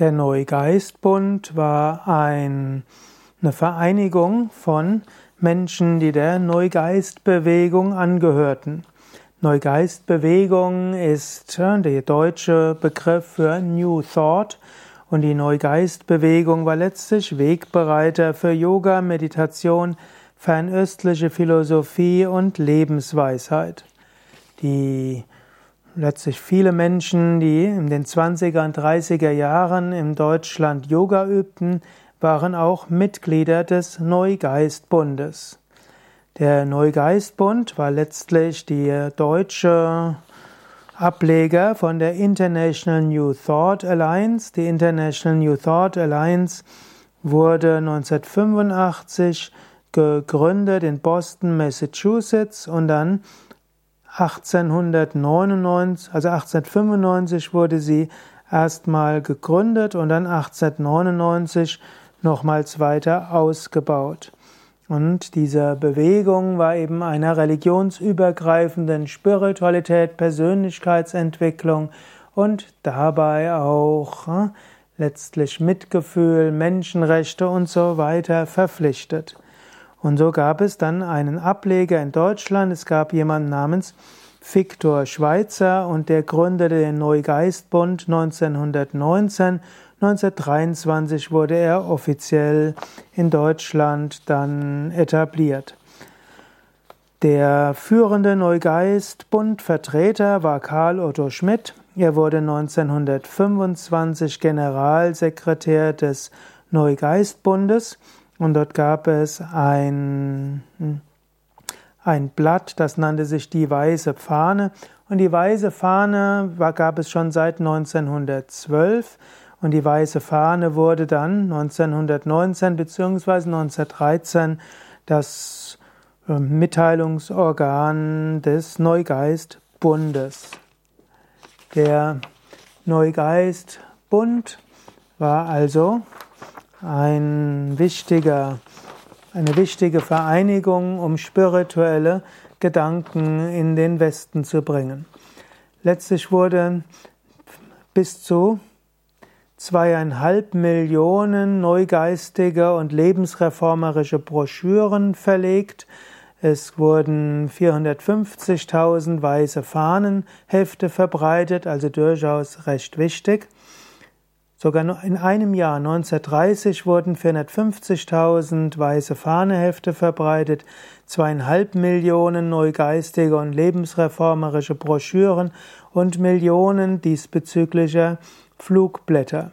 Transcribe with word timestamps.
Der 0.00 0.10
Neugeistbund 0.10 1.54
war 1.54 2.08
ein, 2.08 2.82
eine 3.40 3.52
Vereinigung 3.52 4.50
von 4.50 5.02
Menschen, 5.38 6.00
die 6.00 6.10
der 6.10 6.40
Neugeistbewegung 6.40 7.92
angehörten. 7.92 8.82
Neugeistbewegung 9.40 10.94
ist 10.94 11.56
der 11.56 12.02
deutsche 12.02 12.76
Begriff 12.80 13.24
für 13.34 13.60
New 13.60 14.02
Thought 14.02 14.58
und 15.10 15.20
die 15.20 15.34
Neugeistbewegung 15.34 16.66
war 16.66 16.74
letztlich 16.74 17.38
Wegbereiter 17.38 18.34
für 18.34 18.50
Yoga, 18.50 19.00
Meditation, 19.00 19.96
fernöstliche 20.36 21.30
Philosophie 21.30 22.26
und 22.26 22.58
Lebensweisheit. 22.58 23.84
Die 24.60 25.22
letztlich 25.96 26.40
viele 26.40 26.72
Menschen, 26.72 27.40
die 27.40 27.64
in 27.64 27.88
den 27.88 28.04
20er 28.04 28.64
und 28.64 28.78
30er 28.78 29.30
Jahren 29.30 29.92
in 29.92 30.14
Deutschland 30.14 30.86
Yoga 30.86 31.26
übten, 31.26 31.80
waren 32.20 32.54
auch 32.54 32.88
Mitglieder 32.88 33.64
des 33.64 33.98
Neugeistbundes. 33.98 35.58
Der 36.38 36.64
Neugeistbund 36.64 37.78
war 37.78 37.90
letztlich 37.90 38.66
die 38.66 39.08
deutsche 39.16 40.16
Ableger 40.96 41.74
von 41.74 41.98
der 41.98 42.14
International 42.14 43.02
New 43.02 43.34
Thought 43.34 43.84
Alliance. 43.84 44.52
Die 44.52 44.66
International 44.66 45.38
New 45.38 45.56
Thought 45.56 45.98
Alliance 45.98 46.64
wurde 47.22 47.76
1985 47.76 49.52
gegründet 49.92 50.82
in 50.82 50.98
Boston, 50.98 51.56
Massachusetts 51.56 52.66
und 52.66 52.88
dann 52.88 53.20
1899, 54.16 56.14
also 56.14 56.28
1895 56.28 57.52
wurde 57.52 57.80
sie 57.80 58.08
erstmal 58.50 59.20
gegründet 59.22 59.94
und 59.96 60.08
dann 60.08 60.26
1899 60.26 61.80
nochmals 62.22 62.78
weiter 62.78 63.32
ausgebaut. 63.32 64.32
Und 64.88 65.34
diese 65.34 65.76
Bewegung 65.76 66.58
war 66.58 66.76
eben 66.76 67.02
einer 67.02 67.36
religionsübergreifenden 67.36 69.08
Spiritualität, 69.08 70.16
Persönlichkeitsentwicklung 70.16 71.90
und 72.34 72.72
dabei 72.82 73.54
auch 73.54 74.28
äh, 74.28 74.48
letztlich 74.98 75.58
Mitgefühl, 75.58 76.52
Menschenrechte 76.52 77.48
und 77.48 77.68
so 77.68 77.96
weiter 77.96 78.46
verpflichtet. 78.46 79.36
Und 80.04 80.18
so 80.18 80.30
gab 80.32 80.60
es 80.60 80.76
dann 80.76 81.02
einen 81.02 81.38
Ableger 81.38 82.02
in 82.02 82.12
Deutschland. 82.12 82.70
Es 82.70 82.84
gab 82.84 83.14
jemanden 83.14 83.48
namens 83.48 83.94
Viktor 84.52 85.06
Schweitzer 85.06 85.88
und 85.88 86.10
der 86.10 86.22
gründete 86.22 86.78
den 86.78 86.98
Neugeistbund 86.98 88.04
1919. 88.06 89.60
1923 90.02 91.32
wurde 91.32 91.54
er 91.54 91.88
offiziell 91.88 92.74
in 93.14 93.30
Deutschland 93.30 94.28
dann 94.28 94.90
etabliert. 94.90 95.74
Der 97.22 97.72
führende 97.72 98.36
Neugeistbundvertreter 98.36 100.42
war 100.42 100.60
Karl 100.60 101.00
Otto 101.00 101.30
Schmidt. 101.30 101.72
Er 101.96 102.14
wurde 102.14 102.36
1925 102.38 104.38
Generalsekretär 104.38 105.94
des 105.94 106.30
Neugeistbundes 106.70 107.98
und 108.38 108.54
dort 108.54 108.74
gab 108.74 109.06
es 109.06 109.40
ein, 109.40 110.62
ein 112.02 112.28
Blatt, 112.30 112.78
das 112.80 112.98
nannte 112.98 113.24
sich 113.24 113.48
die 113.48 113.70
Weiße 113.70 114.14
Fahne. 114.14 114.72
Und 115.08 115.18
die 115.18 115.30
Weiße 115.30 115.70
Fahne 115.70 116.52
war, 116.56 116.72
gab 116.72 116.98
es 116.98 117.10
schon 117.10 117.30
seit 117.30 117.60
1912. 117.60 119.18
Und 119.60 119.70
die 119.70 119.84
Weiße 119.84 120.20
Fahne 120.20 120.74
wurde 120.74 121.06
dann 121.06 121.52
1919 121.52 122.76
bzw. 122.76 123.32
1913 123.32 124.60
das 125.06 125.78
ähm, 126.28 126.58
Mitteilungsorgan 126.58 128.42
des 128.42 128.78
Neugeistbundes. 128.78 130.50
Der 131.74 132.20
Neugeistbund 132.84 134.58
war 135.18 135.48
also 135.48 136.02
ein 136.84 137.78
wichtiger, 137.78 138.58
eine 139.32 139.56
wichtige 139.56 140.00
Vereinigung, 140.00 140.98
um 140.98 141.16
spirituelle 141.16 142.22
Gedanken 142.60 143.48
in 143.48 143.74
den 143.74 144.00
Westen 144.00 144.44
zu 144.44 144.62
bringen. 144.62 145.06
Letztlich 145.82 146.30
wurden 146.30 146.84
bis 147.94 148.22
zu 148.22 148.60
zweieinhalb 149.56 150.52
Millionen 150.54 151.60
neugeistige 151.60 152.74
und 152.74 152.92
lebensreformerische 152.92 154.18
Broschüren 154.18 155.14
verlegt. 155.14 155.86
Es 156.42 156.78
wurden 156.78 157.48
450.000 157.48 159.22
weiße 159.22 159.62
Fahnenhefte 159.62 160.90
verbreitet, 160.90 161.66
also 161.66 161.88
durchaus 161.88 162.66
recht 162.66 162.98
wichtig. 162.98 163.48
Sogar 164.64 165.04
in 165.04 165.18
einem 165.18 165.52
Jahr, 165.52 165.76
1930, 165.76 166.86
wurden 166.86 167.16
450.000 167.16 168.78
weiße 168.78 169.14
Fahnehefte 169.14 169.92
verbreitet, 169.92 170.64
zweieinhalb 171.04 171.74
Millionen 171.74 172.48
neugeistige 172.48 173.36
und 173.36 173.52
lebensreformerische 173.52 174.74
Broschüren 174.74 175.50
und 175.92 176.18
Millionen 176.18 177.02
diesbezüglicher 177.02 178.16
Flugblätter. 178.58 179.50